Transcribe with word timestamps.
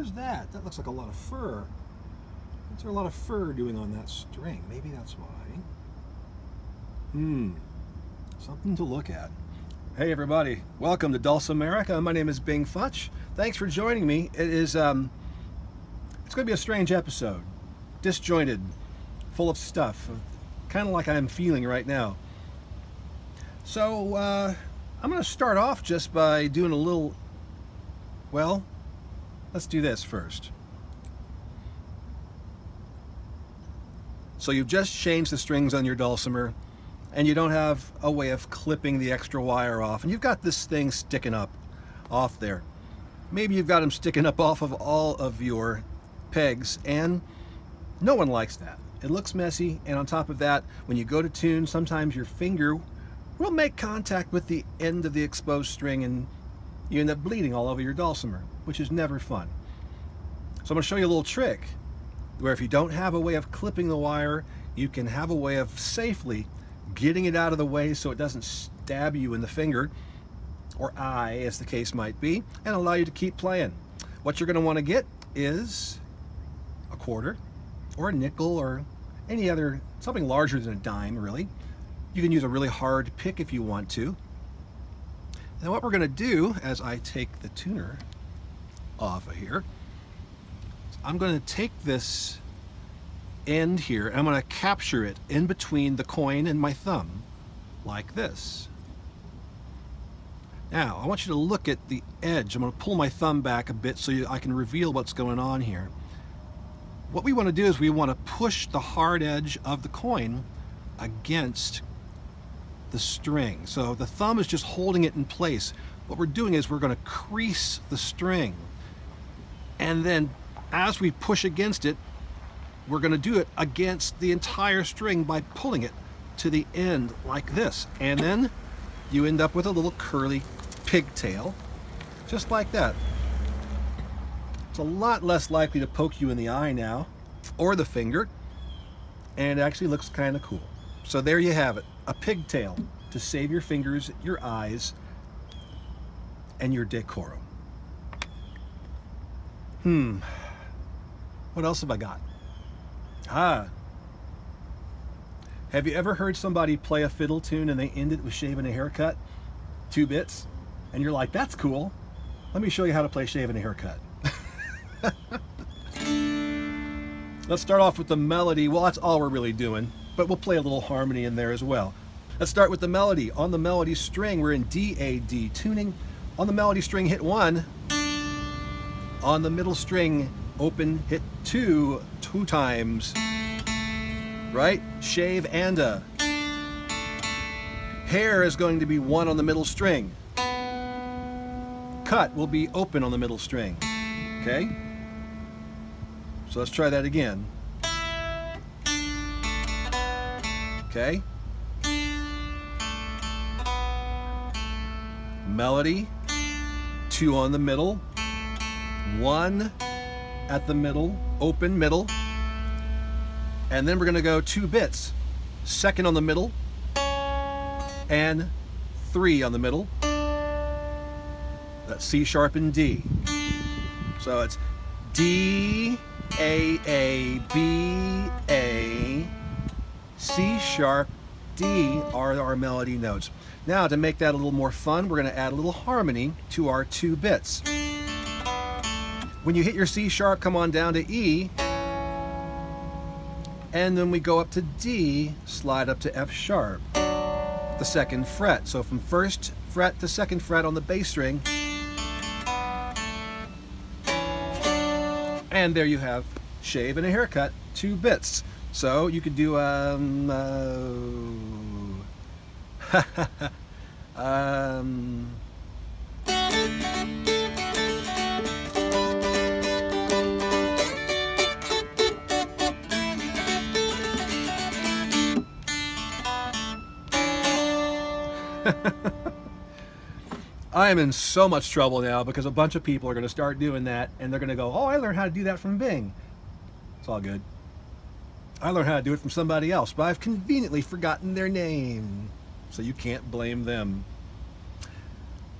is 0.00 0.12
that? 0.12 0.50
That 0.52 0.64
looks 0.64 0.78
like 0.78 0.86
a 0.86 0.90
lot 0.90 1.08
of 1.08 1.14
fur. 1.14 1.62
What's 2.70 2.82
there 2.82 2.90
a 2.90 2.94
lot 2.94 3.04
of 3.04 3.12
fur 3.12 3.52
doing 3.52 3.76
on 3.76 3.92
that 3.92 4.08
string? 4.08 4.64
Maybe 4.70 4.88
that's 4.88 5.12
why. 5.12 5.26
Hmm. 7.12 7.50
Something 8.38 8.76
to 8.76 8.82
look 8.82 9.10
at. 9.10 9.30
Hey 9.98 10.10
everybody, 10.10 10.62
welcome 10.78 11.12
to 11.12 11.18
Dulcimerica. 11.18 12.02
My 12.02 12.12
name 12.12 12.30
is 12.30 12.40
Bing 12.40 12.64
Futch. 12.64 13.10
Thanks 13.36 13.58
for 13.58 13.66
joining 13.66 14.06
me. 14.06 14.30
It 14.32 14.48
is 14.48 14.74
um 14.74 15.10
it's 16.24 16.34
to 16.46 16.50
be 16.50 16.54
a 16.54 16.56
strange 16.56 16.92
episode. 16.92 17.42
Disjointed, 18.00 18.62
full 19.32 19.50
of 19.50 19.58
stuff, 19.58 20.08
kind 20.70 20.88
of 20.88 20.94
like 20.94 21.08
I'm 21.08 21.28
feeling 21.28 21.66
right 21.66 21.86
now. 21.86 22.16
So, 23.64 24.14
uh 24.14 24.54
I'm 25.02 25.10
to 25.22 25.28
start 25.28 25.58
off 25.58 25.82
just 25.82 26.10
by 26.14 26.46
doing 26.46 26.72
a 26.72 26.76
little 26.76 27.14
well, 28.32 28.62
let's 29.52 29.66
do 29.66 29.80
this 29.80 30.02
first. 30.02 30.50
So 34.38 34.52
you've 34.52 34.68
just 34.68 34.96
changed 34.96 35.30
the 35.30 35.36
strings 35.36 35.74
on 35.74 35.84
your 35.84 35.94
dulcimer 35.94 36.54
and 37.12 37.26
you 37.28 37.34
don't 37.34 37.50
have 37.50 37.92
a 38.02 38.10
way 38.10 38.30
of 38.30 38.48
clipping 38.48 38.98
the 38.98 39.12
extra 39.12 39.42
wire 39.42 39.82
off 39.82 40.02
and 40.02 40.10
you've 40.10 40.20
got 40.20 40.42
this 40.42 40.64
thing 40.66 40.90
sticking 40.90 41.34
up 41.34 41.50
off 42.10 42.38
there. 42.40 42.62
Maybe 43.30 43.54
you've 43.54 43.66
got 43.66 43.80
them 43.80 43.90
sticking 43.90 44.26
up 44.26 44.40
off 44.40 44.62
of 44.62 44.72
all 44.72 45.14
of 45.16 45.42
your 45.42 45.84
pegs 46.30 46.78
and 46.84 47.20
no 48.00 48.14
one 48.14 48.28
likes 48.28 48.56
that. 48.56 48.78
It 49.02 49.10
looks 49.10 49.34
messy 49.34 49.80
and 49.84 49.98
on 49.98 50.06
top 50.06 50.30
of 50.30 50.38
that 50.38 50.64
when 50.86 50.96
you 50.96 51.04
go 51.04 51.20
to 51.20 51.28
tune 51.28 51.66
sometimes 51.66 52.16
your 52.16 52.24
finger 52.24 52.78
will 53.38 53.50
make 53.50 53.76
contact 53.76 54.32
with 54.32 54.46
the 54.46 54.64
end 54.78 55.04
of 55.04 55.12
the 55.12 55.22
exposed 55.22 55.70
string 55.70 56.04
and 56.04 56.26
you 56.90 57.00
end 57.00 57.08
up 57.08 57.18
bleeding 57.18 57.54
all 57.54 57.68
over 57.68 57.80
your 57.80 57.94
dulcimer, 57.94 58.42
which 58.66 58.80
is 58.80 58.90
never 58.90 59.18
fun. 59.18 59.48
So 60.56 60.72
I'm 60.72 60.74
going 60.74 60.82
to 60.82 60.86
show 60.86 60.96
you 60.96 61.06
a 61.06 61.08
little 61.08 61.22
trick 61.22 61.60
where 62.38 62.52
if 62.52 62.60
you 62.60 62.68
don't 62.68 62.90
have 62.90 63.14
a 63.14 63.20
way 63.20 63.34
of 63.34 63.50
clipping 63.50 63.88
the 63.88 63.96
wire, 63.96 64.44
you 64.74 64.88
can 64.88 65.06
have 65.06 65.30
a 65.30 65.34
way 65.34 65.56
of 65.56 65.70
safely 65.78 66.46
getting 66.94 67.24
it 67.24 67.36
out 67.36 67.52
of 67.52 67.58
the 67.58 67.66
way 67.66 67.94
so 67.94 68.10
it 68.10 68.18
doesn't 68.18 68.42
stab 68.42 69.14
you 69.14 69.34
in 69.34 69.40
the 69.40 69.48
finger 69.48 69.90
or 70.78 70.92
eye, 70.96 71.38
as 71.38 71.58
the 71.58 71.64
case 71.64 71.94
might 71.94 72.18
be, 72.20 72.42
and 72.64 72.74
allow 72.74 72.94
you 72.94 73.04
to 73.04 73.10
keep 73.10 73.36
playing. 73.36 73.72
What 74.22 74.40
you're 74.40 74.46
going 74.46 74.54
to 74.54 74.60
want 74.60 74.76
to 74.76 74.82
get 74.82 75.04
is 75.34 75.98
a 76.92 76.96
quarter 76.96 77.36
or 77.96 78.08
a 78.08 78.12
nickel 78.12 78.58
or 78.58 78.84
any 79.28 79.48
other, 79.50 79.80
something 80.00 80.26
larger 80.26 80.58
than 80.58 80.72
a 80.74 80.76
dime, 80.76 81.18
really. 81.18 81.46
You 82.14 82.22
can 82.22 82.32
use 82.32 82.42
a 82.42 82.48
really 82.48 82.68
hard 82.68 83.10
pick 83.16 83.38
if 83.38 83.52
you 83.52 83.62
want 83.62 83.88
to. 83.90 84.16
Now 85.62 85.72
what 85.72 85.82
we're 85.82 85.90
going 85.90 86.00
to 86.00 86.08
do 86.08 86.54
as 86.62 86.80
I 86.80 86.98
take 86.98 87.40
the 87.40 87.48
tuner 87.50 87.98
off 88.98 89.26
of 89.28 89.34
here, 89.34 89.62
I'm 91.04 91.18
going 91.18 91.38
to 91.38 91.46
take 91.46 91.70
this 91.84 92.38
end 93.46 93.80
here 93.80 94.08
and 94.08 94.18
I'm 94.18 94.24
going 94.24 94.40
to 94.40 94.46
capture 94.46 95.04
it 95.04 95.18
in 95.28 95.46
between 95.46 95.96
the 95.96 96.04
coin 96.04 96.46
and 96.46 96.58
my 96.58 96.72
thumb 96.72 97.22
like 97.84 98.14
this. 98.14 98.68
Now 100.72 101.00
I 101.02 101.06
want 101.06 101.26
you 101.26 101.32
to 101.32 101.38
look 101.38 101.68
at 101.68 101.88
the 101.88 102.02
edge. 102.22 102.54
I'm 102.54 102.62
going 102.62 102.72
to 102.72 102.78
pull 102.78 102.94
my 102.94 103.10
thumb 103.10 103.42
back 103.42 103.68
a 103.68 103.74
bit 103.74 103.98
so 103.98 104.12
I 104.30 104.38
can 104.38 104.54
reveal 104.54 104.92
what's 104.92 105.12
going 105.12 105.38
on 105.38 105.60
here. 105.60 105.90
What 107.12 107.24
we 107.24 107.32
want 107.32 107.48
to 107.48 107.52
do 107.52 107.66
is 107.66 107.78
we 107.78 107.90
want 107.90 108.10
to 108.10 108.32
push 108.32 108.66
the 108.68 108.78
hard 108.78 109.22
edge 109.22 109.58
of 109.64 109.82
the 109.82 109.88
coin 109.88 110.44
against 110.98 111.82
the 112.90 112.98
string. 112.98 113.66
So 113.66 113.94
the 113.94 114.06
thumb 114.06 114.38
is 114.38 114.46
just 114.46 114.64
holding 114.64 115.04
it 115.04 115.14
in 115.14 115.24
place. 115.24 115.72
What 116.06 116.18
we're 116.18 116.26
doing 116.26 116.54
is 116.54 116.68
we're 116.68 116.78
going 116.78 116.94
to 116.94 117.02
crease 117.02 117.80
the 117.90 117.96
string. 117.96 118.54
And 119.78 120.04
then 120.04 120.30
as 120.72 121.00
we 121.00 121.10
push 121.10 121.44
against 121.44 121.84
it, 121.84 121.96
we're 122.88 122.98
going 122.98 123.12
to 123.12 123.18
do 123.18 123.38
it 123.38 123.48
against 123.56 124.18
the 124.20 124.32
entire 124.32 124.84
string 124.84 125.24
by 125.24 125.40
pulling 125.40 125.82
it 125.82 125.92
to 126.38 126.50
the 126.50 126.66
end 126.74 127.14
like 127.24 127.54
this. 127.54 127.86
And 128.00 128.18
then 128.18 128.50
you 129.12 129.24
end 129.26 129.40
up 129.40 129.54
with 129.54 129.66
a 129.66 129.70
little 129.70 129.92
curly 129.92 130.42
pigtail, 130.86 131.54
just 132.28 132.50
like 132.50 132.70
that. 132.72 132.94
It's 134.70 134.78
a 134.78 134.82
lot 134.82 135.22
less 135.22 135.50
likely 135.50 135.80
to 135.80 135.86
poke 135.86 136.20
you 136.20 136.30
in 136.30 136.36
the 136.36 136.48
eye 136.48 136.72
now, 136.72 137.06
or 137.58 137.76
the 137.76 137.84
finger, 137.84 138.28
and 139.36 139.58
it 139.58 139.62
actually 139.62 139.88
looks 139.88 140.08
kind 140.08 140.36
of 140.36 140.42
cool. 140.42 140.60
So 141.10 141.20
there 141.20 141.40
you 141.40 141.52
have 141.52 141.76
it 141.76 141.84
a 142.06 142.14
pigtail 142.14 142.78
to 143.10 143.18
save 143.18 143.50
your 143.50 143.60
fingers, 143.60 144.12
your 144.22 144.38
eyes, 144.44 144.94
and 146.60 146.72
your 146.72 146.84
decorum. 146.84 147.40
Hmm. 149.82 150.18
What 151.54 151.64
else 151.64 151.80
have 151.80 151.90
I 151.90 151.96
got? 151.96 152.20
Ah. 153.28 153.66
Have 155.70 155.88
you 155.88 155.94
ever 155.94 156.14
heard 156.14 156.36
somebody 156.36 156.76
play 156.76 157.02
a 157.02 157.08
fiddle 157.08 157.40
tune 157.40 157.70
and 157.70 157.80
they 157.80 157.88
end 157.88 158.12
it 158.12 158.22
with 158.22 158.32
shaving 158.32 158.66
a 158.66 158.70
haircut? 158.70 159.16
Two 159.90 160.06
bits? 160.06 160.46
And 160.92 161.02
you're 161.02 161.10
like, 161.10 161.32
that's 161.32 161.56
cool. 161.56 161.92
Let 162.54 162.62
me 162.62 162.70
show 162.70 162.84
you 162.84 162.92
how 162.92 163.02
to 163.02 163.08
play 163.08 163.26
shaving 163.26 163.56
a 163.56 163.60
haircut. 163.60 163.98
Let's 167.48 167.62
start 167.62 167.80
off 167.80 167.98
with 167.98 168.06
the 168.06 168.16
melody. 168.16 168.68
Well, 168.68 168.84
that's 168.84 168.98
all 168.98 169.18
we're 169.18 169.28
really 169.28 169.52
doing, 169.52 169.90
but 170.16 170.28
we'll 170.28 170.36
play 170.36 170.56
a 170.56 170.62
little 170.62 170.80
harmony 170.80 171.24
in 171.24 171.36
there 171.36 171.52
as 171.52 171.62
well. 171.62 171.94
Let's 172.38 172.50
start 172.50 172.70
with 172.70 172.80
the 172.80 172.88
melody. 172.88 173.30
On 173.32 173.50
the 173.50 173.58
melody 173.58 173.94
string, 173.94 174.40
we're 174.40 174.52
in 174.52 174.62
D-A-D 174.64 175.50
tuning. 175.50 175.92
On 176.38 176.46
the 176.46 176.52
melody 176.52 176.80
string, 176.80 177.06
hit 177.06 177.20
one. 177.20 177.64
On 179.22 179.42
the 179.42 179.50
middle 179.50 179.74
string, 179.74 180.30
open, 180.58 181.02
hit 181.08 181.20
two, 181.44 182.02
two 182.22 182.46
times. 182.46 183.14
Right? 184.52 184.80
Shave 185.00 185.46
and 185.46 185.78
a. 185.78 186.02
Hair 188.06 188.42
is 188.42 188.56
going 188.56 188.80
to 188.80 188.86
be 188.86 188.98
one 188.98 189.28
on 189.28 189.36
the 189.36 189.42
middle 189.42 189.64
string. 189.64 190.10
Cut 192.04 192.34
will 192.34 192.48
be 192.48 192.68
open 192.70 193.04
on 193.04 193.10
the 193.10 193.18
middle 193.18 193.38
string. 193.38 193.76
Okay? 194.40 194.68
So 196.48 196.58
let's 196.58 196.72
try 196.72 196.90
that 196.90 197.04
again. 197.04 197.44
Okay? 200.90 201.22
melody, 205.60 206.08
two 207.10 207.36
on 207.36 207.52
the 207.52 207.58
middle, 207.58 207.96
one 209.18 209.70
at 210.48 210.66
the 210.66 210.74
middle, 210.74 211.14
open 211.40 211.78
middle, 211.78 212.06
and 213.70 213.86
then 213.86 213.98
we're 213.98 214.06
to 214.14 214.22
go 214.22 214.40
two 214.40 214.66
bits, 214.66 215.12
second 215.64 216.06
on 216.06 216.14
the 216.14 216.20
middle, 216.22 216.50
and 218.08 218.48
three 219.12 219.42
on 219.42 219.52
the 219.52 219.58
middle. 219.58 219.86
That's 221.86 222.04
C 222.04 222.24
sharp 222.24 222.56
and 222.56 222.72
D. 222.72 223.02
So 224.20 224.40
it's 224.40 224.56
D, 225.12 225.98
A, 226.38 226.80
A, 226.86 227.38
B, 227.52 228.30
A, 228.48 229.26
C 230.20 230.58
sharp, 230.58 231.08
D 231.56 231.98
are 232.12 232.38
our 232.38 232.54
melody 232.54 232.98
notes. 232.98 233.30
Now 233.66 233.88
to 233.88 233.96
make 233.96 234.18
that 234.18 234.34
a 234.34 234.36
little 234.36 234.52
more 234.52 234.70
fun, 234.70 235.08
we're 235.08 235.16
going 235.16 235.32
to 235.32 235.38
add 235.38 235.52
a 235.52 235.56
little 235.56 235.72
harmony 235.72 236.34
to 236.50 236.68
our 236.68 236.84
two 236.84 237.16
bits. 237.16 237.62
When 239.44 239.54
you 239.54 239.62
hit 239.62 239.74
your 239.74 239.86
C 239.86 240.10
sharp, 240.10 240.40
come 240.40 240.56
on 240.56 240.70
down 240.70 240.92
to 240.92 241.10
E, 241.10 241.48
and 243.72 243.96
then 243.96 244.10
we 244.10 244.20
go 244.20 244.38
up 244.38 244.50
to 244.50 244.60
D, 244.60 245.34
slide 245.46 245.88
up 245.88 246.00
to 246.00 246.14
F 246.14 246.30
sharp, 246.30 246.82
the 246.92 247.84
second 247.84 248.28
fret. 248.28 248.68
So 248.68 248.82
from 248.82 248.98
first 248.98 249.54
fret 249.70 249.98
to 250.00 250.08
second 250.08 250.42
fret 250.42 250.66
on 250.66 250.74
the 250.74 250.82
bass 250.82 251.08
string, 251.08 251.40
and 255.50 255.74
there 255.74 255.86
you 255.86 255.96
have 255.96 256.26
shave 256.60 256.98
and 256.98 257.06
a 257.06 257.10
haircut, 257.10 257.52
two 257.74 257.96
bits. 257.96 258.44
So 258.72 259.08
you 259.08 259.20
could 259.20 259.36
do 259.36 259.58
um, 259.58 260.30
uh, 260.30 260.46
um, 264.16 265.26
I 280.72 280.90
am 280.90 280.98
in 280.98 281.12
so 281.12 281.48
much 281.48 281.70
trouble 281.70 282.00
now 282.00 282.22
because 282.22 282.46
a 282.46 282.50
bunch 282.50 282.74
of 282.74 282.84
people 282.84 283.08
are 283.08 283.14
going 283.14 283.22
to 283.22 283.28
start 283.28 283.58
doing 283.58 283.84
that 283.84 284.10
and 284.20 284.32
they're 284.32 284.40
going 284.40 284.48
to 284.48 284.54
go, 284.54 284.72
oh, 284.72 284.84
I 284.84 284.98
learned 284.98 285.16
how 285.16 285.24
to 285.24 285.30
do 285.30 285.44
that 285.44 285.58
from 285.58 285.78
Bing. 285.78 286.12
It's 287.00 287.08
all 287.08 287.20
good. 287.20 287.40
I 288.62 288.70
learned 288.70 288.88
how 288.88 288.96
to 288.96 289.02
do 289.02 289.12
it 289.14 289.20
from 289.20 289.30
somebody 289.30 289.72
else, 289.72 289.92
but 289.92 290.02
I've 290.04 290.20
conveniently 290.20 290.82
forgotten 290.82 291.34
their 291.34 291.48
name. 291.48 292.30
So 292.70 292.82
you 292.82 292.92
can't 292.92 293.30
blame 293.30 293.64
them. 293.64 294.04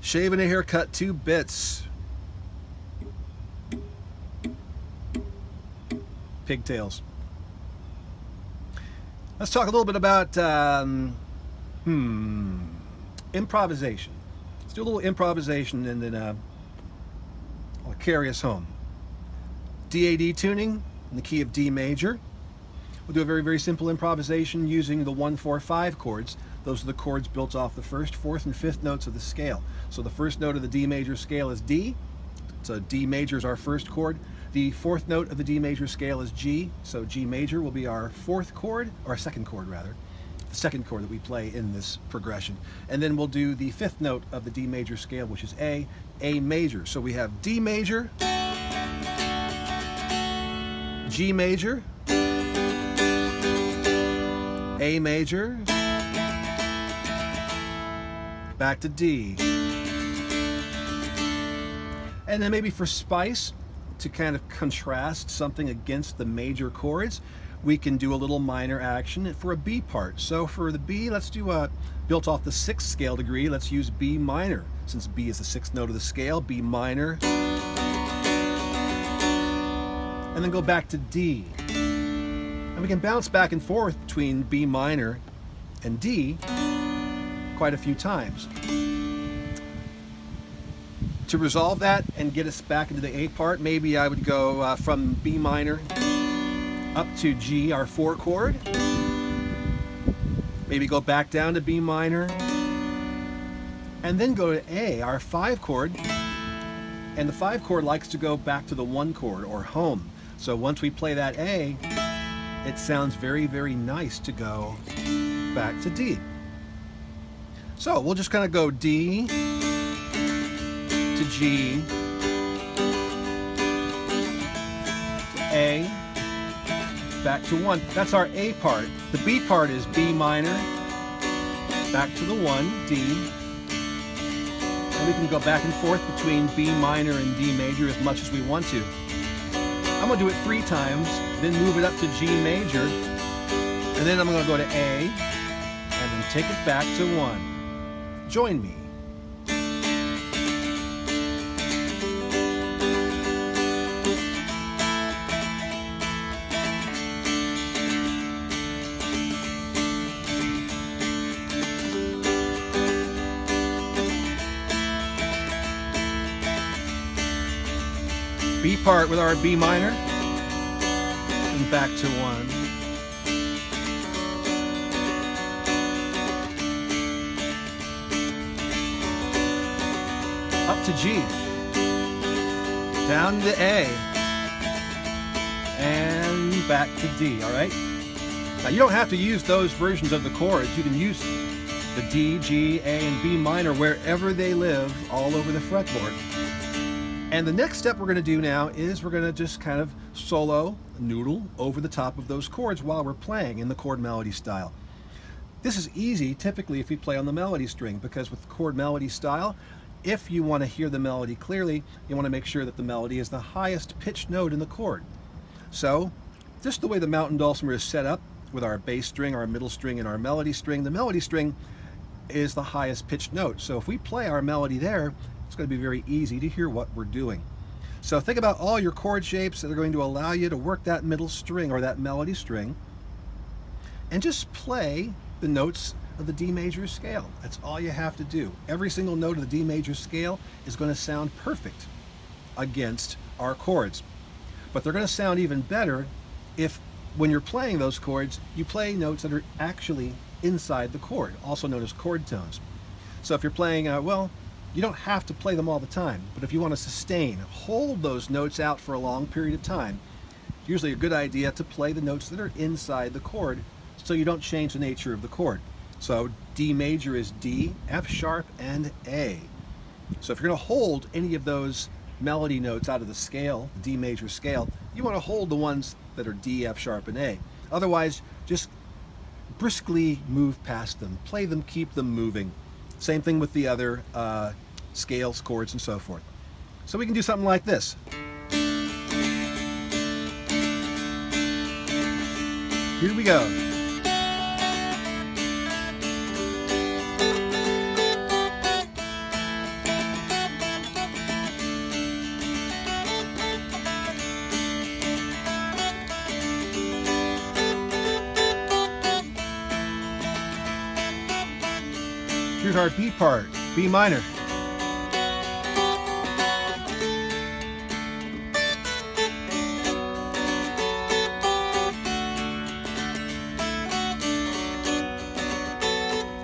Shaving 0.02 0.40
a 0.40 0.46
haircut, 0.46 0.92
two 0.92 1.12
bits. 1.12 1.82
Pigtails. 6.46 7.02
Let's 9.38 9.50
talk 9.50 9.62
a 9.62 9.70
little 9.70 9.86
bit 9.86 9.96
about 9.96 10.36
um, 10.36 11.16
hmm, 11.84 12.58
improvisation. 13.32 14.12
Let's 14.62 14.74
do 14.74 14.82
a 14.82 14.84
little 14.84 15.00
improvisation 15.00 15.86
and 15.86 16.02
then 16.02 16.14
uh, 16.14 16.34
I'll 17.86 17.94
carry 17.94 18.28
us 18.28 18.42
home. 18.42 18.66
DAD 19.88 20.36
tuning 20.36 20.82
in 21.10 21.16
the 21.16 21.22
key 21.22 21.40
of 21.40 21.52
D 21.52 21.70
major. 21.70 22.20
We'll 23.10 23.16
do 23.16 23.22
a 23.22 23.24
very, 23.24 23.42
very 23.42 23.58
simple 23.58 23.90
improvisation 23.90 24.68
using 24.68 25.02
the 25.02 25.10
1, 25.10 25.36
4, 25.36 25.58
5 25.58 25.98
chords. 25.98 26.36
Those 26.62 26.84
are 26.84 26.86
the 26.86 26.92
chords 26.92 27.26
built 27.26 27.56
off 27.56 27.74
the 27.74 27.82
first, 27.82 28.14
fourth, 28.14 28.46
and 28.46 28.54
fifth 28.54 28.84
notes 28.84 29.08
of 29.08 29.14
the 29.14 29.20
scale. 29.20 29.64
So 29.88 30.00
the 30.00 30.10
first 30.10 30.38
note 30.38 30.54
of 30.54 30.62
the 30.62 30.68
D 30.68 30.86
major 30.86 31.16
scale 31.16 31.50
is 31.50 31.60
D. 31.60 31.96
So 32.62 32.78
D 32.78 33.06
major 33.06 33.36
is 33.36 33.44
our 33.44 33.56
first 33.56 33.90
chord. 33.90 34.16
The 34.52 34.70
fourth 34.70 35.08
note 35.08 35.28
of 35.32 35.38
the 35.38 35.42
D 35.42 35.58
major 35.58 35.88
scale 35.88 36.20
is 36.20 36.30
G. 36.30 36.70
So 36.84 37.04
G 37.04 37.24
major 37.24 37.60
will 37.60 37.72
be 37.72 37.84
our 37.84 38.10
fourth 38.10 38.54
chord, 38.54 38.92
or 39.04 39.16
second 39.16 39.44
chord 39.44 39.66
rather 39.66 39.96
the 40.48 40.54
second 40.54 40.86
chord 40.86 41.02
that 41.02 41.10
we 41.10 41.18
play 41.18 41.52
in 41.52 41.72
this 41.72 41.98
progression. 42.10 42.58
And 42.88 43.02
then 43.02 43.16
we'll 43.16 43.26
do 43.26 43.56
the 43.56 43.72
fifth 43.72 44.00
note 44.00 44.22
of 44.30 44.44
the 44.44 44.50
D 44.52 44.68
major 44.68 44.96
scale, 44.96 45.26
which 45.26 45.42
is 45.42 45.52
A, 45.58 45.84
A 46.20 46.38
major. 46.38 46.86
So 46.86 47.00
we 47.00 47.14
have 47.14 47.42
D 47.42 47.58
major, 47.58 48.08
G 51.08 51.32
major, 51.32 51.82
A 54.80 54.98
major, 54.98 55.58
back 58.56 58.80
to 58.80 58.88
D. 58.88 59.36
And 62.26 62.42
then 62.42 62.50
maybe 62.50 62.70
for 62.70 62.86
spice, 62.86 63.52
to 63.98 64.08
kind 64.08 64.34
of 64.34 64.48
contrast 64.48 65.28
something 65.28 65.68
against 65.68 66.16
the 66.16 66.24
major 66.24 66.70
chords, 66.70 67.20
we 67.62 67.76
can 67.76 67.98
do 67.98 68.14
a 68.14 68.16
little 68.16 68.38
minor 68.38 68.80
action 68.80 69.34
for 69.34 69.52
a 69.52 69.56
B 69.56 69.82
part. 69.82 70.18
So 70.18 70.46
for 70.46 70.72
the 70.72 70.78
B, 70.78 71.10
let's 71.10 71.28
do 71.28 71.50
a, 71.50 71.68
built 72.08 72.26
off 72.26 72.42
the 72.42 72.50
sixth 72.50 72.88
scale 72.88 73.16
degree, 73.16 73.50
let's 73.50 73.70
use 73.70 73.90
B 73.90 74.16
minor. 74.16 74.64
Since 74.86 75.06
B 75.08 75.28
is 75.28 75.36
the 75.36 75.44
sixth 75.44 75.74
note 75.74 75.90
of 75.90 75.94
the 75.94 76.00
scale, 76.00 76.40
B 76.40 76.62
minor. 76.62 77.18
And 80.34 80.42
then 80.42 80.50
go 80.50 80.62
back 80.62 80.88
to 80.88 80.96
D. 80.96 81.44
And 82.80 82.88
we 82.88 82.94
can 82.94 83.00
bounce 83.00 83.28
back 83.28 83.52
and 83.52 83.62
forth 83.62 84.00
between 84.06 84.40
B 84.40 84.64
minor 84.64 85.18
and 85.84 86.00
D 86.00 86.38
quite 87.58 87.74
a 87.74 87.76
few 87.76 87.94
times. 87.94 88.48
To 91.28 91.36
resolve 91.36 91.80
that 91.80 92.06
and 92.16 92.32
get 92.32 92.46
us 92.46 92.62
back 92.62 92.88
into 92.88 93.02
the 93.02 93.14
A 93.14 93.28
part, 93.28 93.60
maybe 93.60 93.98
I 93.98 94.08
would 94.08 94.24
go 94.24 94.62
uh, 94.62 94.76
from 94.76 95.12
B 95.22 95.36
minor 95.36 95.78
up 96.96 97.06
to 97.18 97.34
G, 97.34 97.70
our 97.70 97.84
four 97.84 98.14
chord. 98.14 98.56
Maybe 100.66 100.86
go 100.86 101.02
back 101.02 101.28
down 101.28 101.52
to 101.52 101.60
B 101.60 101.80
minor. 101.80 102.28
And 104.02 104.18
then 104.18 104.32
go 104.32 104.54
to 104.54 104.62
A, 104.74 105.02
our 105.02 105.20
five 105.20 105.60
chord. 105.60 105.92
And 107.18 107.28
the 107.28 107.34
five 107.34 107.62
chord 107.62 107.84
likes 107.84 108.08
to 108.08 108.16
go 108.16 108.38
back 108.38 108.66
to 108.68 108.74
the 108.74 108.84
one 108.84 109.12
chord 109.12 109.44
or 109.44 109.64
home. 109.64 110.10
So 110.38 110.56
once 110.56 110.80
we 110.80 110.88
play 110.88 111.12
that 111.12 111.38
A, 111.38 111.76
it 112.66 112.78
sounds 112.78 113.14
very, 113.14 113.46
very 113.46 113.74
nice 113.74 114.18
to 114.20 114.32
go 114.32 114.76
back 115.54 115.80
to 115.82 115.90
D. 115.90 116.18
So 117.76 117.98
we'll 118.00 118.14
just 118.14 118.30
kind 118.30 118.44
of 118.44 118.52
go 118.52 118.70
D 118.70 119.26
to 119.26 121.24
G, 121.30 121.82
A, 125.52 125.90
back 127.24 127.42
to 127.44 127.56
one. 127.64 127.80
That's 127.94 128.12
our 128.14 128.26
A 128.34 128.52
part. 128.54 128.88
The 129.12 129.18
B 129.18 129.40
part 129.46 129.70
is 129.70 129.86
B 129.86 130.12
minor, 130.12 130.54
back 131.92 132.14
to 132.16 132.24
the 132.24 132.34
one, 132.34 132.86
D. 132.86 133.00
And 134.92 135.06
we 135.06 135.14
can 135.14 135.26
go 135.28 135.40
back 135.40 135.64
and 135.64 135.72
forth 135.74 136.02
between 136.14 136.46
B 136.48 136.70
minor 136.72 137.12
and 137.12 137.36
D 137.38 137.56
major 137.56 137.88
as 137.88 137.98
much 138.02 138.20
as 138.20 138.30
we 138.30 138.42
want 138.42 138.66
to. 138.66 138.84
I'm 140.00 140.08
gonna 140.08 140.18
do 140.18 140.28
it 140.28 140.36
three 140.44 140.62
times, 140.62 141.06
then 141.42 141.52
move 141.52 141.76
it 141.76 141.84
up 141.84 141.94
to 141.98 142.08
G 142.18 142.26
major, 142.42 142.80
and 142.80 144.06
then 144.06 144.18
I'm 144.18 144.26
gonna 144.26 144.46
go 144.46 144.56
to 144.56 144.64
A, 144.64 144.66
and 144.72 146.10
then 146.10 146.24
take 146.30 146.46
it 146.46 146.64
back 146.64 146.84
to 146.96 147.18
one. 147.18 147.38
Join 148.28 148.62
me. 148.62 148.79
B 168.70 168.76
part 168.84 169.08
with 169.08 169.18
our 169.18 169.34
B 169.34 169.56
minor 169.56 169.88
and 169.90 171.70
back 171.72 171.90
to 171.96 172.06
one. 172.20 172.46
Up 180.68 180.84
to 180.84 180.92
G, 180.96 181.14
down 183.08 183.40
to 183.40 183.60
A, 183.60 183.86
and 185.80 186.68
back 186.68 186.88
to 186.98 187.08
D, 187.18 187.42
all 187.42 187.50
right? 187.50 187.74
Now 188.62 188.68
you 188.68 188.78
don't 188.78 188.92
have 188.92 189.10
to 189.10 189.16
use 189.16 189.42
those 189.42 189.72
versions 189.72 190.12
of 190.12 190.22
the 190.22 190.30
chords. 190.30 190.76
You 190.76 190.84
can 190.84 190.96
use 190.96 191.20
the 191.96 192.08
D, 192.12 192.38
G, 192.38 192.78
A, 192.84 193.00
and 193.00 193.20
B 193.20 193.36
minor 193.36 193.72
wherever 193.72 194.32
they 194.32 194.54
live 194.54 194.94
all 195.12 195.34
over 195.34 195.50
the 195.50 195.58
fretboard. 195.58 196.29
And 197.32 197.46
the 197.46 197.52
next 197.52 197.78
step 197.78 197.96
we're 197.96 198.06
going 198.06 198.16
to 198.16 198.22
do 198.22 198.40
now 198.40 198.68
is 198.68 199.04
we're 199.04 199.10
going 199.10 199.22
to 199.22 199.32
just 199.32 199.60
kind 199.60 199.80
of 199.80 199.94
solo, 200.14 200.76
noodle 200.98 201.46
over 201.58 201.80
the 201.80 201.88
top 201.88 202.18
of 202.18 202.26
those 202.26 202.48
chords 202.48 202.82
while 202.82 203.04
we're 203.04 203.14
playing 203.14 203.60
in 203.60 203.68
the 203.68 203.74
chord 203.76 204.00
melody 204.00 204.32
style. 204.32 204.72
This 205.62 205.76
is 205.76 205.88
easy 205.94 206.34
typically 206.34 206.80
if 206.80 206.90
you 206.90 206.96
play 206.96 207.16
on 207.16 207.26
the 207.26 207.32
melody 207.32 207.68
string 207.68 207.98
because 207.98 208.32
with 208.32 208.48
chord 208.48 208.76
melody 208.76 209.08
style, 209.08 209.54
if 210.02 210.28
you 210.28 210.42
want 210.42 210.64
to 210.64 210.66
hear 210.66 210.88
the 210.88 210.98
melody 210.98 211.36
clearly, 211.36 211.84
you 212.08 212.16
want 212.16 212.26
to 212.26 212.30
make 212.30 212.46
sure 212.46 212.64
that 212.64 212.76
the 212.76 212.82
melody 212.82 213.20
is 213.20 213.28
the 213.28 213.38
highest 213.38 213.96
pitched 214.00 214.28
note 214.28 214.52
in 214.52 214.58
the 214.58 214.66
chord. 214.66 215.04
So, 215.70 216.10
just 216.64 216.80
the 216.80 216.88
way 216.88 216.98
the 216.98 217.06
mountain 217.06 217.36
dulcimer 217.36 217.74
is 217.74 217.84
set 217.84 218.06
up 218.06 218.20
with 218.52 218.64
our 218.64 218.78
bass 218.78 219.06
string, 219.06 219.36
our 219.36 219.46
middle 219.46 219.68
string, 219.68 220.00
and 220.00 220.08
our 220.08 220.18
melody 220.18 220.52
string, 220.52 220.82
the 220.82 220.90
melody 220.90 221.20
string 221.20 221.54
is 222.28 222.54
the 222.54 222.62
highest 222.62 223.06
pitched 223.06 223.32
note. 223.32 223.60
So 223.60 223.78
if 223.78 223.86
we 223.86 223.98
play 223.98 224.26
our 224.26 224.42
melody 224.42 224.78
there, 224.78 225.14
it's 225.50 225.56
going 225.56 225.68
to 225.68 225.76
be 225.76 225.82
very 225.82 226.04
easy 226.06 226.38
to 226.38 226.48
hear 226.48 226.68
what 226.68 226.86
we're 226.94 227.02
doing. 227.02 227.42
So 228.02 228.20
think 228.20 228.38
about 228.38 228.60
all 228.60 228.78
your 228.78 228.92
chord 228.92 229.24
shapes 229.24 229.60
that 229.60 229.70
are 229.72 229.74
going 229.74 229.90
to 229.90 230.02
allow 230.04 230.30
you 230.30 230.48
to 230.48 230.56
work 230.56 230.84
that 230.84 231.02
middle 231.02 231.28
string 231.28 231.72
or 231.72 231.80
that 231.80 231.98
melody 231.98 232.34
string 232.34 232.76
and 234.12 234.22
just 234.22 234.52
play 234.52 235.12
the 235.40 235.48
notes 235.48 235.96
of 236.20 236.28
the 236.28 236.32
D 236.32 236.52
major 236.52 236.86
scale. 236.86 237.28
That's 237.42 237.58
all 237.64 237.80
you 237.80 237.90
have 237.90 238.16
to 238.18 238.22
do. 238.24 238.52
Every 238.68 238.90
single 238.90 239.16
note 239.16 239.38
of 239.38 239.50
the 239.50 239.58
D 239.58 239.64
major 239.64 239.92
scale 239.92 240.38
is 240.66 240.76
going 240.76 240.88
to 240.88 240.94
sound 240.94 241.36
perfect 241.38 241.86
against 242.56 243.16
our 243.40 243.56
chords. 243.56 244.04
But 244.72 244.84
they're 244.84 244.92
going 244.92 245.04
to 245.04 245.12
sound 245.12 245.40
even 245.40 245.62
better 245.62 246.06
if 246.56 246.78
when 247.16 247.28
you're 247.28 247.40
playing 247.40 247.80
those 247.80 247.98
chords, 247.98 248.38
you 248.54 248.64
play 248.64 248.94
notes 248.94 249.24
that 249.24 249.32
are 249.32 249.42
actually 249.58 250.12
inside 250.44 250.92
the 250.92 250.98
chord, 250.98 251.34
also 251.44 251.66
known 251.66 251.82
as 251.82 251.92
chord 251.92 252.24
tones. 252.28 252.60
So 253.22 253.34
if 253.34 253.42
you're 253.42 253.50
playing, 253.50 253.88
uh, 253.88 254.00
well, 254.00 254.30
you 254.74 254.82
don't 254.82 254.94
have 254.94 255.26
to 255.26 255.34
play 255.34 255.54
them 255.54 255.68
all 255.68 255.78
the 255.78 255.86
time, 255.86 256.22
but 256.34 256.44
if 256.44 256.52
you 256.52 256.60
want 256.60 256.72
to 256.72 256.76
sustain, 256.76 257.38
hold 257.38 258.02
those 258.02 258.30
notes 258.30 258.60
out 258.60 258.78
for 258.78 258.94
a 258.94 258.98
long 258.98 259.26
period 259.26 259.54
of 259.54 259.62
time, 259.62 259.98
it's 260.60 260.68
usually 260.68 260.92
a 260.92 260.96
good 260.96 261.12
idea 261.12 261.50
to 261.52 261.64
play 261.64 261.92
the 261.92 262.00
notes 262.00 262.28
that 262.28 262.38
are 262.38 262.52
inside 262.56 263.12
the 263.12 263.20
chord 263.20 263.60
so 264.04 264.14
you 264.14 264.24
don't 264.24 264.40
change 264.40 264.72
the 264.72 264.78
nature 264.78 265.12
of 265.12 265.22
the 265.22 265.28
chord. 265.28 265.60
So 265.98 266.30
D 266.54 266.72
major 266.72 267.16
is 267.16 267.32
D, 267.32 267.74
F 267.88 268.08
sharp, 268.08 268.46
and 268.58 268.90
A. 269.06 269.38
So 270.20 270.32
if 270.32 270.40
you're 270.40 270.48
going 270.48 270.58
to 270.58 270.64
hold 270.64 271.08
any 271.14 271.34
of 271.34 271.44
those 271.44 271.88
melody 272.20 272.60
notes 272.60 272.88
out 272.88 273.00
of 273.00 273.08
the 273.08 273.14
scale, 273.14 273.70
D 273.82 273.96
major 273.96 274.28
scale, 274.28 274.68
you 274.94 275.02
want 275.02 275.16
to 275.16 275.20
hold 275.20 275.50
the 275.50 275.56
ones 275.56 275.96
that 276.16 276.26
are 276.26 276.32
D, 276.32 276.66
F 276.66 276.78
sharp, 276.78 277.08
and 277.08 277.18
A. 277.18 277.38
Otherwise, 277.72 278.22
just 278.46 278.70
briskly 279.58 280.20
move 280.28 280.62
past 280.64 281.00
them. 281.00 281.18
Play 281.24 281.44
them, 281.44 281.62
keep 281.62 281.94
them 281.94 282.10
moving. 282.10 282.52
Same 283.00 283.22
thing 283.22 283.40
with 283.40 283.52
the 283.54 283.66
other 283.66 284.02
uh, 284.14 284.52
scales, 284.92 285.40
chords, 285.40 285.72
and 285.72 285.80
so 285.80 285.98
forth. 285.98 286.22
So 286.84 286.98
we 286.98 287.06
can 287.06 287.14
do 287.14 287.22
something 287.22 287.46
like 287.46 287.64
this. 287.64 287.96
Here 293.00 293.14
we 293.14 293.24
go. 293.24 293.69
Part, 313.20 313.44
B 313.76 313.86
minor. 313.86 314.16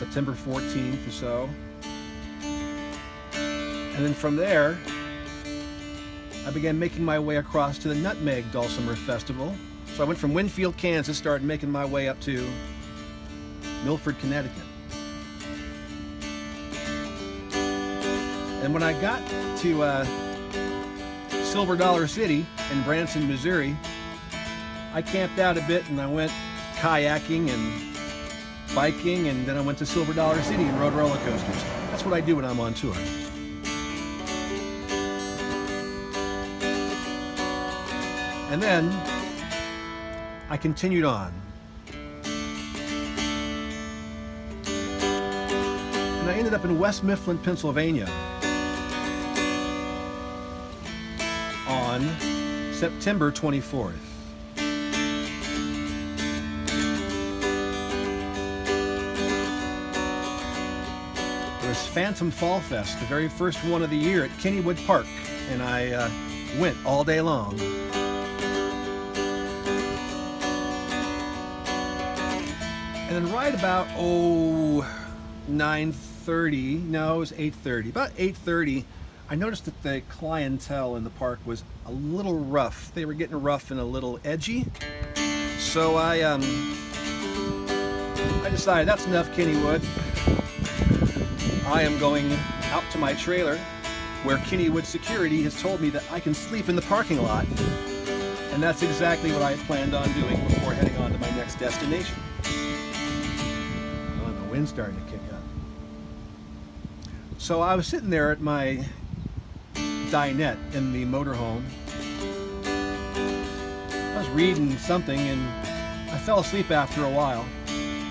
September 0.04 0.32
14th 0.32 1.08
or 1.08 1.10
so. 1.10 1.50
And 3.32 4.04
then 4.04 4.12
from 4.12 4.36
there, 4.36 4.78
I 6.46 6.50
began 6.50 6.78
making 6.78 7.02
my 7.02 7.18
way 7.18 7.36
across 7.36 7.78
to 7.78 7.88
the 7.88 7.94
Nutmeg 7.94 8.52
Dulcimer 8.52 8.96
Festival. 8.96 9.54
So 9.94 10.04
I 10.04 10.06
went 10.06 10.18
from 10.18 10.34
Winfield, 10.34 10.76
Kansas, 10.76 11.16
started 11.16 11.46
making 11.46 11.70
my 11.70 11.86
way 11.86 12.06
up 12.06 12.20
to 12.20 12.46
Milford, 13.82 14.18
Connecticut. 14.18 14.62
And 18.62 18.74
when 18.74 18.82
I 18.82 18.92
got 19.00 19.26
to 19.60 19.82
uh, 19.82 20.04
Silver 21.44 21.76
Dollar 21.76 22.06
City 22.06 22.44
in 22.70 22.82
Branson, 22.82 23.26
Missouri, 23.26 23.74
I 24.92 25.00
camped 25.00 25.38
out 25.38 25.56
a 25.56 25.62
bit 25.62 25.88
and 25.88 25.98
I 25.98 26.06
went 26.06 26.30
kayaking 26.76 27.48
and 27.48 27.93
biking, 28.72 29.28
and 29.28 29.46
then 29.46 29.56
I 29.56 29.60
went 29.60 29.78
to 29.78 29.86
Silver 29.86 30.12
Dollar 30.12 30.40
City 30.42 30.62
and 30.62 30.80
rode 30.80 30.92
roller 30.92 31.16
coasters. 31.18 31.62
That's 31.90 32.04
what 32.04 32.14
I 32.14 32.20
do 32.20 32.36
when 32.36 32.44
I'm 32.44 32.60
on 32.60 32.74
tour. 32.74 32.94
And 38.50 38.62
then 38.62 38.90
I 40.48 40.56
continued 40.56 41.04
on. 41.04 41.32
And 46.20 46.30
I 46.30 46.34
ended 46.34 46.54
up 46.54 46.64
in 46.64 46.78
West 46.78 47.02
Mifflin, 47.02 47.38
Pennsylvania 47.38 48.08
on 51.66 52.00
September 52.72 53.32
24th. 53.32 54.13
It 61.64 61.68
was 61.68 61.86
Phantom 61.86 62.30
Fall 62.30 62.60
Fest, 62.60 63.00
the 63.00 63.06
very 63.06 63.26
first 63.26 63.64
one 63.64 63.82
of 63.82 63.88
the 63.88 63.96
year 63.96 64.22
at 64.22 64.30
Kennywood 64.32 64.76
Park, 64.86 65.06
and 65.48 65.62
I 65.62 65.92
uh, 65.92 66.10
went 66.60 66.76
all 66.84 67.04
day 67.04 67.22
long. 67.22 67.58
And 73.08 73.16
then 73.16 73.32
right 73.32 73.54
about 73.54 73.86
oh 73.96 74.86
9:30, 75.50 76.82
no, 76.82 77.16
it 77.16 77.18
was 77.18 77.32
8:30. 77.32 77.88
About 77.88 78.10
8:30, 78.18 78.84
I 79.30 79.34
noticed 79.34 79.64
that 79.64 79.82
the 79.82 80.02
clientele 80.10 80.96
in 80.96 81.04
the 81.04 81.08
park 81.08 81.38
was 81.46 81.64
a 81.86 81.92
little 81.92 82.40
rough. 82.40 82.92
They 82.94 83.06
were 83.06 83.14
getting 83.14 83.40
rough 83.40 83.70
and 83.70 83.80
a 83.80 83.84
little 83.84 84.20
edgy. 84.22 84.66
So 85.58 85.96
I 85.96 86.20
um 86.20 86.42
I 88.44 88.50
decided 88.50 88.86
that's 88.86 89.06
enough 89.06 89.34
Kennywood. 89.34 89.82
I 91.66 91.80
am 91.80 91.98
going 91.98 92.30
out 92.72 92.84
to 92.92 92.98
my 92.98 93.14
trailer 93.14 93.56
where 94.22 94.36
Kennywood 94.38 94.84
security 94.84 95.42
has 95.44 95.60
told 95.60 95.80
me 95.80 95.88
that 95.90 96.04
I 96.12 96.20
can 96.20 96.34
sleep 96.34 96.68
in 96.68 96.76
the 96.76 96.82
parking 96.82 97.22
lot. 97.22 97.46
And 98.52 98.62
that's 98.62 98.82
exactly 98.82 99.32
what 99.32 99.40
I 99.40 99.52
had 99.52 99.66
planned 99.66 99.94
on 99.94 100.12
doing 100.12 100.42
before 100.44 100.74
heading 100.74 100.96
on 100.98 101.10
to 101.12 101.18
my 101.18 101.30
next 101.30 101.58
destination. 101.58 102.16
Oh, 104.24 104.32
the 104.44 104.50
wind's 104.50 104.70
starting 104.70 104.96
to 104.96 105.10
kick 105.10 105.20
up. 105.32 105.40
So 107.38 107.62
I 107.62 107.74
was 107.74 107.86
sitting 107.86 108.10
there 108.10 108.30
at 108.30 108.42
my 108.42 108.84
dinette 110.10 110.58
in 110.74 110.92
the 110.92 111.06
motorhome. 111.06 111.62
I 112.66 114.18
was 114.18 114.28
reading 114.30 114.76
something 114.76 115.18
and 115.18 115.48
I 116.10 116.18
fell 116.18 116.40
asleep 116.40 116.70
after 116.70 117.04
a 117.04 117.10
while. 117.10 117.44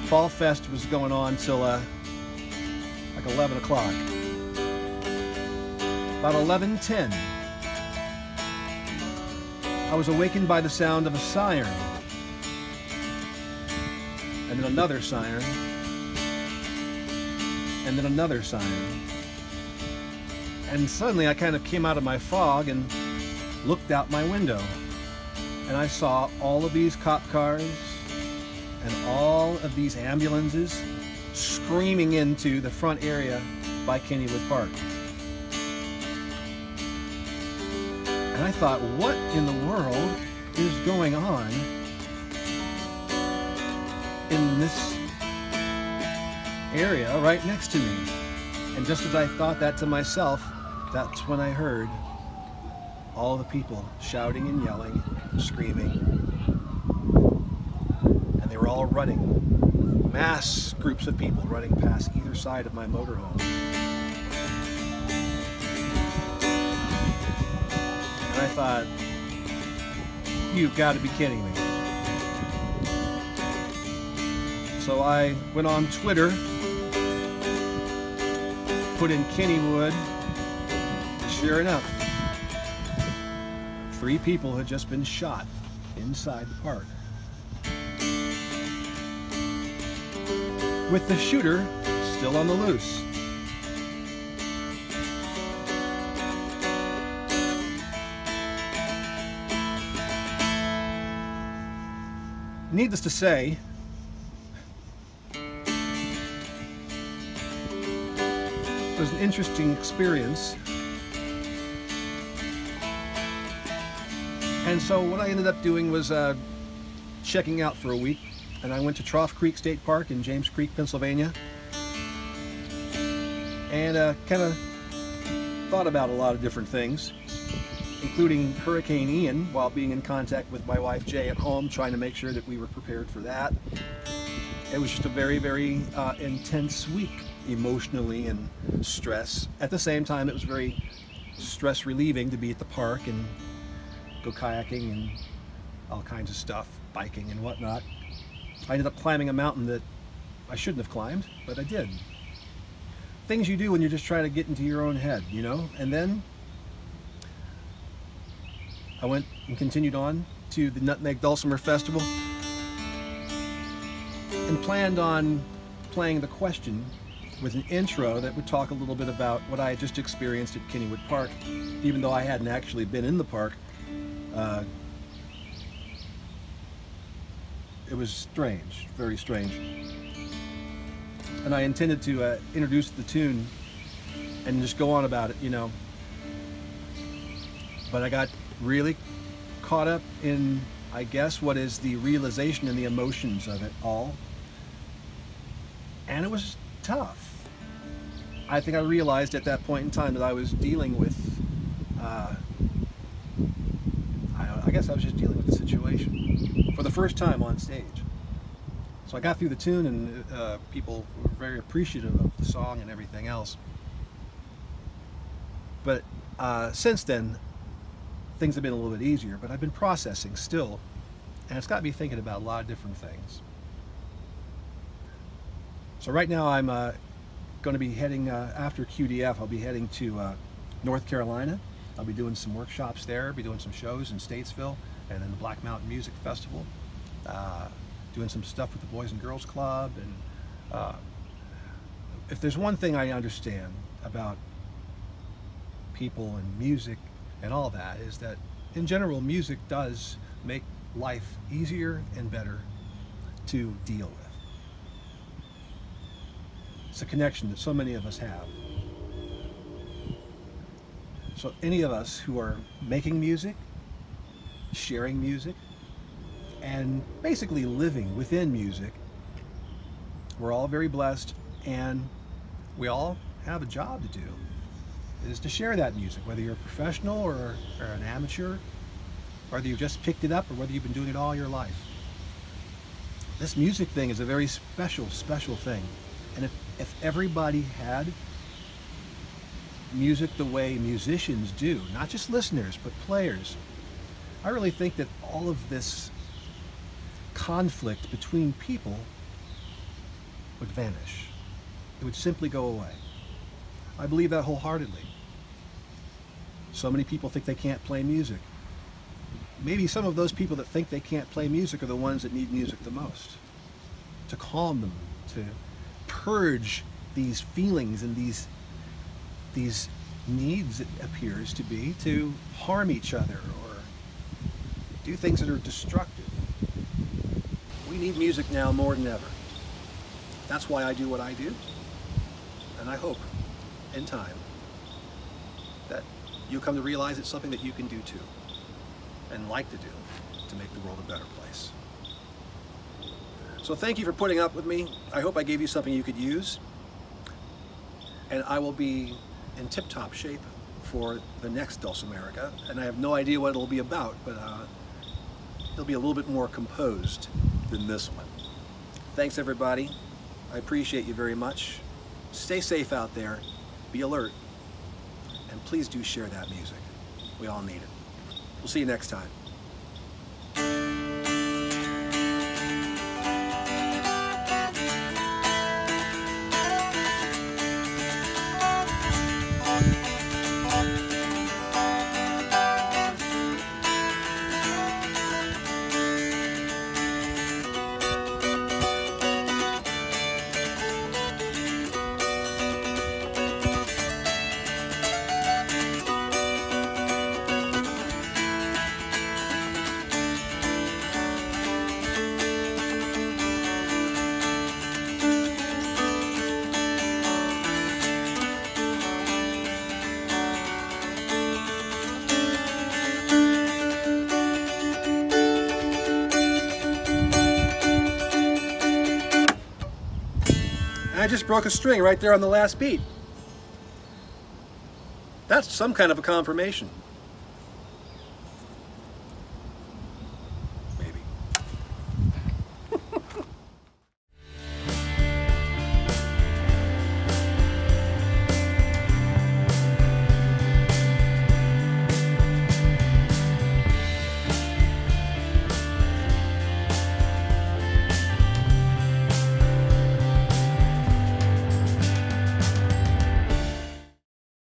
Fall 0.07 0.27
Fest 0.27 0.69
was 0.72 0.86
going 0.88 1.12
on 1.12 1.38
till 1.38 1.63
uh, 1.63 1.79
like 3.25 3.36
11 3.36 3.58
o'clock. 3.58 3.94
About 6.20 6.36
11:10, 6.36 7.13
I 9.92 9.96
was 9.96 10.08
awakened 10.08 10.48
by 10.48 10.62
the 10.62 10.70
sound 10.70 11.08
of 11.08 11.13
a 11.13 11.20
siren, 11.20 11.68
and 14.50 14.60
then 14.60 14.72
another 14.72 15.01
siren, 15.01 15.44
and 17.86 17.98
then 17.98 18.06
another 18.06 18.42
siren. 18.42 19.01
And 20.72 20.89
suddenly 20.89 21.27
I 21.27 21.34
kind 21.34 21.56
of 21.56 21.63
came 21.63 21.86
out 21.86 21.98
of 21.98 22.03
my 22.03 22.18
fog 22.18 22.68
and 22.68 22.86
looked 23.65 23.92
out 23.92 24.10
my 24.10 24.24
window. 24.24 24.60
And 25.68 25.77
I 25.77 25.88
saw 25.88 26.30
all 26.42 26.65
of 26.65 26.74
these 26.74 26.96
cop 26.96 27.22
cars 27.30 27.63
and 28.84 28.94
all 29.08 29.56
of 29.58 29.75
these 29.75 29.96
ambulances 29.96 30.82
screaming 31.34 32.13
into 32.13 32.62
the 32.62 32.70
front 32.70 33.04
area 33.04 33.42
by 33.86 34.00
Kennywood 34.00 34.48
Park. 34.48 34.70
And 38.34 38.44
I 38.44 38.52
thought, 38.52 38.82
what 38.98 39.16
in 39.36 39.46
the 39.46 39.68
world 39.68 40.12
is 40.56 40.74
going 40.86 41.16
on 41.16 41.50
in 44.30 44.60
this 44.60 44.98
area 46.74 47.18
right 47.20 47.44
next 47.46 47.72
to 47.72 47.80
me? 47.80 47.96
And 48.75 48.86
just 48.86 49.06
as 49.06 49.16
I 49.16 49.28
thought 49.28 49.60
that 49.60 49.78
to 49.78 49.86
myself, 49.86 50.44
that's 50.92 51.28
when 51.28 51.40
I 51.40 51.50
heard 51.50 51.90
all 53.16 53.38
the 53.38 53.44
people 53.44 53.86
shouting 54.02 54.48
and 54.48 54.63
yelling, 54.63 55.02
screaming. 55.38 55.92
And 58.42 58.50
they 58.50 58.58
were 58.58 58.68
all 58.68 58.86
running. 58.86 59.62
Mass 60.13 60.74
groups 60.79 61.08
of 61.08 61.17
people 61.17 61.43
running 61.43 61.75
past 61.75 62.12
either 62.15 62.36
side 62.36 62.65
of 62.65 62.74
my 62.74 62.86
motorhome. 62.86 63.41
And 68.32 68.41
I 68.41 68.48
thought, 68.55 68.86
you've 70.53 70.75
got 70.77 70.93
to 70.93 71.00
be 71.00 71.10
kidding 71.10 71.43
me. 71.43 71.51
So 74.79 75.01
I 75.01 75.36
went 75.53 75.67
on 75.67 75.88
Twitter, 75.88 76.29
put 79.00 79.12
in 79.12 79.24
Kennywood, 79.34 79.93
Sure 81.43 81.60
enough, 81.60 81.84
three 84.00 84.17
people 84.20 84.55
had 84.55 84.65
just 84.65 84.89
been 84.89 85.03
shot 85.03 85.46
inside 85.98 86.48
the 86.48 86.62
park. 86.62 86.86
With 90.94 91.08
the 91.08 91.18
shooter 91.18 91.66
still 92.18 92.38
on 92.38 92.46
the 92.46 92.54
loose. 92.54 93.02
Needless 102.72 103.02
to 103.02 103.10
say, 103.10 103.58
it 105.34 105.40
was 109.00 109.12
an 109.14 109.18
interesting 109.18 109.74
experience. 109.74 110.56
And 114.68 114.80
so 114.80 115.02
what 115.02 115.20
I 115.20 115.30
ended 115.30 115.48
up 115.48 115.60
doing 115.64 115.90
was 115.92 116.12
uh, 116.12 116.36
checking 117.24 117.64
out 117.64 117.76
for 117.76 117.94
a 117.94 117.98
week 117.98 118.20
and 118.63 118.74
I 118.74 118.79
went 118.79 118.98
to 118.98 119.03
Trough 119.03 119.36
Creek 119.36 119.58
State 119.58 119.84
Park 119.86 120.10
in 120.10 120.24
James 120.24 120.50
Creek, 120.50 120.74
Pennsylvania, 120.75 121.34
and 123.72 123.98
uh, 123.98 124.13
kind 124.27 124.41
of 124.41 124.58
thought 125.70 125.86
about 125.86 126.10
a 126.10 126.13
lot 126.13 126.34
of 126.34 126.41
different 126.41 126.70
things, 126.70 127.12
including 128.01 128.53
Hurricane 128.55 129.10
Ian, 129.10 129.51
while 129.51 129.70
being 129.70 129.91
in 129.91 130.01
contact 130.01 130.50
with 130.51 130.65
my 130.65 130.79
wife 130.79 131.05
Jay 131.05 131.29
at 131.29 131.38
home, 131.38 131.67
trying 131.67 131.91
to 131.91 131.98
make 131.98 132.15
sure 132.15 132.32
that 132.32 132.48
we 132.48 132.58
were 132.58 132.67
prepared 132.67 133.10
for 133.10 133.20
that. 133.20 133.53
It 134.74 134.79
was 134.79 134.89
just 134.89 135.05
a 135.05 135.10
very, 135.10 135.39
very 135.39 135.82
uh, 135.96 136.13
intense 136.20 136.89
week, 136.89 137.12
emotionally 137.50 138.27
and 138.27 138.50
stress. 138.82 139.50
At 139.60 139.70
the 139.70 139.79
same 139.79 140.05
time, 140.05 140.29
it 140.29 140.34
was 140.34 140.43
very 140.43 140.82
stress 141.38 141.86
relieving 141.86 142.29
to 142.29 142.38
be 142.38 142.50
at 142.51 142.60
the 142.60 142.65
park 142.65 143.08
and 143.08 143.25
go 144.24 144.32
kayaking 144.32 144.91
and 144.91 145.12
all 145.91 146.01
kinds 146.01 146.29
of 146.29 146.38
stuff, 146.38 146.67
biking 146.93 147.29
and 147.29 147.41
whatnot. 147.43 147.84
I 148.70 148.74
ended 148.74 148.88
up 148.88 148.96
climbing 148.98 149.29
a 149.29 149.34
mountain 149.34 149.65
that 149.67 149.82
I 150.50 150.55
shouldn't 150.55 150.84
have 150.84 150.91
climbed, 150.91 151.25
but 151.46 151.60
I 151.60 151.63
did. 151.63 151.89
Things 153.27 153.48
you 153.48 153.58
do 153.58 153.72
when 153.72 153.82
you're 153.82 153.89
just 153.89 154.05
trying 154.05 154.24
to 154.24 154.29
get 154.29 154.48
into 154.48 154.63
your 154.63 154.82
own 154.82 154.96
head, 154.96 155.24
you 155.29 155.41
know? 155.41 155.70
And 155.77 155.91
then 155.91 156.24
I 159.01 159.05
went 159.05 159.25
and 159.48 159.58
continued 159.58 159.96
on 159.96 160.25
to 160.51 160.70
the 160.70 160.79
Nutmeg 160.79 161.20
Dulcimer 161.20 161.58
Festival 161.58 162.01
and 164.32 164.62
planned 164.63 165.00
on 165.00 165.43
playing 165.91 166.22
the 166.22 166.27
question 166.27 166.86
with 167.41 167.55
an 167.55 167.63
intro 167.70 168.20
that 168.20 168.34
would 168.36 168.48
talk 168.48 168.72
a 168.72 168.74
little 168.74 168.96
bit 168.96 169.10
about 169.10 169.41
what 169.50 169.60
I 169.60 169.72
had 169.72 169.79
just 169.79 169.98
experienced 169.98 170.55
at 170.55 170.62
Kennywood 170.70 171.05
Park, 171.08 171.29
even 171.46 172.01
though 172.01 172.12
I 172.12 172.22
hadn't 172.22 172.48
actually 172.48 172.86
been 172.86 173.03
in 173.03 173.17
the 173.17 173.24
park. 173.24 173.53
Uh, 174.34 174.63
it 177.94 177.96
was 177.96 178.10
strange, 178.10 178.88
very 178.98 179.16
strange. 179.16 179.54
And 181.46 181.54
I 181.54 181.62
intended 181.62 182.02
to 182.02 182.24
uh, 182.24 182.40
introduce 182.56 182.90
the 182.90 183.04
tune 183.04 183.46
and 184.48 184.60
just 184.64 184.80
go 184.80 184.90
on 184.90 185.06
about 185.06 185.30
it, 185.30 185.36
you 185.44 185.52
know. 185.52 185.70
But 187.92 188.02
I 188.02 188.10
got 188.10 188.30
really 188.64 188.98
caught 189.62 189.88
up 189.88 190.02
in, 190.24 190.60
I 190.92 191.04
guess, 191.04 191.40
what 191.40 191.56
is 191.56 191.78
the 191.78 191.96
realization 191.98 192.68
and 192.68 192.76
the 192.76 192.86
emotions 192.86 193.48
of 193.48 193.62
it 193.62 193.72
all. 193.84 194.16
And 196.08 196.26
it 196.26 196.32
was 196.32 196.58
tough. 196.82 197.46
I 198.50 198.60
think 198.60 198.76
I 198.76 198.80
realized 198.80 199.36
at 199.36 199.44
that 199.44 199.64
point 199.68 199.84
in 199.86 199.92
time 199.92 200.16
that 200.16 200.24
I 200.24 200.34
was 200.34 200.52
dealing 200.52 200.98
with, 200.98 201.16
uh, 202.02 202.34
I, 204.36 204.62
I 204.66 204.72
guess 204.72 204.90
I 204.90 204.94
was 204.96 205.04
just 205.04 205.18
dealing 205.18 205.38
with 205.38 205.46
the 205.46 205.56
situation 205.56 206.62
for 206.75 206.84
the 206.84 206.92
first 206.92 207.18
time 207.18 207.44
on 207.44 207.58
stage. 207.58 207.84
So 209.08 209.18
I 209.18 209.20
got 209.20 209.38
through 209.38 209.50
the 209.50 209.56
tune, 209.56 209.86
and 209.86 210.24
uh, 210.34 210.58
people 210.72 211.06
were 211.22 211.30
very 211.32 211.60
appreciative 211.60 212.13
of 212.20 212.32
the 212.38 212.46
song 212.46 212.82
and 212.82 212.89
everything 212.89 213.27
else. 213.27 213.58
But 215.84 216.03
uh, 216.39 216.72
since 216.72 217.03
then, 217.03 217.38
things 218.40 218.55
have 218.55 218.64
been 218.64 218.74
a 218.74 218.75
little 218.75 218.92
bit 218.92 219.01
easier, 219.01 219.38
but 219.42 219.51
I've 219.51 219.62
been 219.62 219.72
processing 219.72 220.36
still, 220.36 220.79
and 221.50 221.57
it's 221.57 221.68
got 221.68 221.83
me 221.83 221.92
thinking 221.92 222.20
about 222.20 222.42
a 222.42 222.44
lot 222.44 222.62
of 222.62 222.68
different 222.68 222.98
things. 222.98 223.42
So 226.00 226.12
right 226.12 226.27
now 226.27 226.48
I'm 226.48 226.70
uh, 226.70 226.94
going 227.62 227.74
to 227.74 227.79
be 227.79 227.94
heading 227.94 228.29
uh, 228.29 228.53
after 228.57 228.83
QDF. 228.83 229.40
I'll 229.40 229.48
be 229.48 229.59
heading 229.59 229.88
to 229.90 230.20
uh, 230.20 230.33
North 230.83 231.07
Carolina. 231.07 231.59
I'll 231.98 232.05
be 232.05 232.14
doing 232.14 232.36
some 232.36 232.55
workshops 232.55 233.05
there, 233.05 233.31
be 233.33 233.44
doing 233.44 233.59
some 233.59 233.72
shows 233.72 234.12
in 234.12 234.18
Statesville, 234.18 234.75
and 235.09 235.22
then 235.22 235.29
the 235.29 235.37
Black 235.37 235.63
Mountain 235.63 235.87
Music 235.89 236.13
Festival. 236.24 236.66
Uh, 237.25 237.68
doing 238.13 238.29
some 238.29 238.44
stuff 238.44 238.72
with 238.74 238.81
the 238.81 238.87
Boys 238.87 239.11
and 239.11 239.22
Girls 239.22 239.44
Club, 239.44 239.92
and 239.98 240.13
uh, 240.72 240.94
if 242.29 242.39
there's 242.39 242.57
one 242.57 242.77
thing 242.77 242.96
I 242.96 243.11
understand 243.11 243.74
about 244.03 244.37
people 245.94 246.35
and 246.35 246.59
music 246.59 246.98
and 247.42 247.53
all 247.53 247.70
that 247.70 248.00
is 248.00 248.18
that 248.18 248.37
in 248.75 248.85
general 248.87 249.22
music 249.22 249.59
does 249.68 250.18
make 250.44 250.63
life 250.96 251.25
easier 251.51 252.01
and 252.18 252.29
better 252.29 252.59
to 253.48 253.74
deal 253.85 254.07
with. 254.07 254.18
It's 256.89 257.01
a 257.01 257.05
connection 257.05 257.50
that 257.50 257.57
so 257.57 257.74
many 257.74 257.96
of 257.96 258.05
us 258.05 258.18
have. 258.18 258.46
So 261.35 261.53
any 261.63 261.81
of 261.81 261.92
us 261.92 262.20
who 262.20 262.39
are 262.39 262.57
making 262.81 263.20
music, 263.20 263.55
sharing 264.74 265.20
music, 265.20 265.55
and 266.62 267.01
basically 267.22 267.66
living 267.66 268.16
within 268.16 268.51
music, 268.51 268.94
we're 270.40 270.51
all 270.51 270.68
very 270.68 270.88
blessed 270.88 271.36
and 271.66 272.07
we 272.77 272.88
all 272.88 273.18
have 273.46 273.62
a 273.62 273.66
job 273.66 274.01
to 274.01 274.20
do. 274.20 274.25
Is 275.29 275.40
to 275.40 275.50
share 275.50 275.75
that 275.75 275.96
music 275.96 276.25
whether 276.25 276.42
you're 276.42 276.53
a 276.53 276.68
professional 276.68 277.22
or, 277.22 277.55
or 277.79 277.86
an 277.86 278.03
amateur 278.03 278.57
whether 279.53 279.68
you've 279.68 279.77
just 279.77 280.01
picked 280.01 280.24
it 280.24 280.31
up 280.31 280.50
or 280.50 280.55
whether 280.55 280.72
you've 280.72 280.81
been 280.81 280.94
doing 280.94 281.09
it 281.09 281.16
all 281.16 281.36
your 281.36 281.48
life. 281.48 281.75
This 283.38 283.55
music 283.55 283.88
thing 283.90 284.09
is 284.09 284.20
a 284.20 284.25
very 284.25 284.48
special 284.48 285.07
special 285.09 285.55
thing. 285.55 285.83
And 286.36 286.46
if, 286.46 286.51
if 286.79 287.03
everybody 287.03 287.62
had 287.62 288.07
music 289.94 290.36
the 290.38 290.46
way 290.46 290.74
musicians 290.79 291.51
do 291.51 291.79
not 291.94 292.09
just 292.09 292.31
listeners 292.31 292.79
but 292.83 292.92
players 293.05 293.55
i 294.44 294.50
really 294.50 294.72
think 294.72 294.96
that 294.96 295.08
all 295.32 295.50
of 295.50 295.70
this 295.70 296.12
conflict 297.34 298.10
between 298.12 298.53
people 298.53 298.98
would 300.60 300.70
vanish 300.70 301.27
it 302.01 302.06
would 302.06 302.16
simply 302.16 302.50
go 302.50 302.66
away 302.66 302.92
I 303.98 304.08
believe 304.08 304.32
that 304.32 304.44
wholeheartedly. 304.44 305.01
So 306.72 306.90
many 306.90 307.03
people 307.03 307.29
think 307.29 307.46
they 307.46 307.56
can't 307.56 307.84
play 307.84 308.01
music. 308.03 308.40
Maybe 309.64 309.88
some 309.88 310.06
of 310.06 310.16
those 310.16 310.32
people 310.32 310.56
that 310.58 310.68
think 310.68 310.90
they 310.90 311.00
can't 311.00 311.29
play 311.32 311.48
music 311.48 311.84
are 311.84 311.88
the 311.88 311.96
ones 311.96 312.24
that 312.24 312.34
need 312.34 312.51
music 312.51 312.84
the 312.84 312.92
most. 312.92 313.32
To 314.29 314.36
calm 314.36 314.82
them, 314.82 314.92
to 315.29 315.46
purge 316.08 316.84
these 317.16 317.42
feelings 317.42 318.01
and 318.01 318.16
these 318.16 318.48
these 319.53 319.88
needs 320.27 320.79
it 320.79 320.88
appears 321.03 321.53
to 321.53 321.62
be 321.62 321.94
to 322.00 322.34
harm 322.58 322.90
each 322.90 323.14
other 323.14 323.36
or 323.36 323.73
do 325.03 325.16
things 325.16 325.39
that 325.39 325.50
are 325.50 325.57
destructive. 325.57 326.25
We 327.89 327.98
need 327.98 328.18
music 328.18 328.50
now 328.51 328.72
more 328.72 328.96
than 328.96 329.07
ever. 329.07 329.25
That's 330.48 330.70
why 330.70 330.83
I 330.83 330.94
do 330.94 331.09
what 331.09 331.20
I 331.20 331.33
do. 331.33 331.53
And 332.79 332.89
I 332.89 332.96
hope 332.96 333.18
in 333.96 334.05
time 334.05 334.35
that 335.89 336.03
you'll 336.50 336.61
come 336.61 336.75
to 336.75 336.81
realize 336.81 337.20
it's 337.20 337.29
something 337.29 337.51
that 337.51 337.63
you 337.63 337.72
can 337.72 337.87
do 337.87 338.00
too 338.01 338.20
and 339.31 339.50
like 339.50 339.70
to 339.72 339.77
do 339.77 339.87
to 340.48 340.55
make 340.55 340.72
the 340.74 340.79
world 340.81 341.00
a 341.00 341.09
better 341.09 341.25
place. 341.37 341.72
So 343.61 343.75
thank 343.75 343.98
you 343.98 344.05
for 344.05 344.13
putting 344.13 344.39
up 344.39 344.55
with 344.55 344.66
me. 344.66 344.94
I 345.13 345.22
hope 345.22 345.37
I 345.37 345.44
gave 345.44 345.61
you 345.61 345.68
something 345.68 345.94
you 345.94 346.03
could 346.03 346.18
use. 346.18 346.59
And 348.29 348.44
I 348.48 348.59
will 348.59 348.72
be 348.72 349.16
in 349.57 349.70
tip-top 349.70 350.13
shape 350.13 350.42
for 350.83 351.20
the 351.42 351.50
next 351.50 351.81
Dulcimerica. 351.81 352.51
And 352.70 352.79
I 352.79 352.83
have 352.83 352.98
no 352.98 353.13
idea 353.13 353.39
what 353.39 353.50
it'll 353.50 353.68
be 353.68 353.79
about, 353.79 354.16
but 354.25 354.35
uh, 354.37 354.66
it'll 355.74 355.86
be 355.86 355.94
a 355.94 356.00
little 356.00 356.14
bit 356.14 356.29
more 356.29 356.48
composed 356.48 357.27
than 357.70 357.88
this 357.88 358.07
one. 358.07 358.25
Thanks 359.16 359.38
everybody. 359.38 359.90
I 360.53 360.57
appreciate 360.57 361.05
you 361.05 361.14
very 361.14 361.36
much. 361.36 361.79
Stay 362.31 362.62
safe 362.62 362.94
out 362.94 363.14
there. 363.16 363.40
Be 363.92 364.01
alert. 364.01 364.31
And 365.51 365.64
please 365.66 365.88
do 365.88 366.03
share 366.03 366.27
that 366.27 366.50
music. 366.50 366.77
We 367.40 367.48
all 367.48 367.62
need 367.62 367.77
it. 367.77 368.36
We'll 368.59 368.68
see 368.68 368.79
you 368.79 368.86
next 368.86 369.09
time. 369.09 369.27
I 421.24 421.27
just 421.27 421.48
broke 421.48 421.66
a 421.66 421.70
string 421.70 422.01
right 422.01 422.20
there 422.20 422.33
on 422.33 422.42
the 422.42 422.50
last 422.50 422.77
beat. 422.77 423.00
That's 425.48 425.72
some 425.74 425.94
kind 425.94 426.12
of 426.12 426.20
a 426.20 426.22
confirmation. 426.22 426.90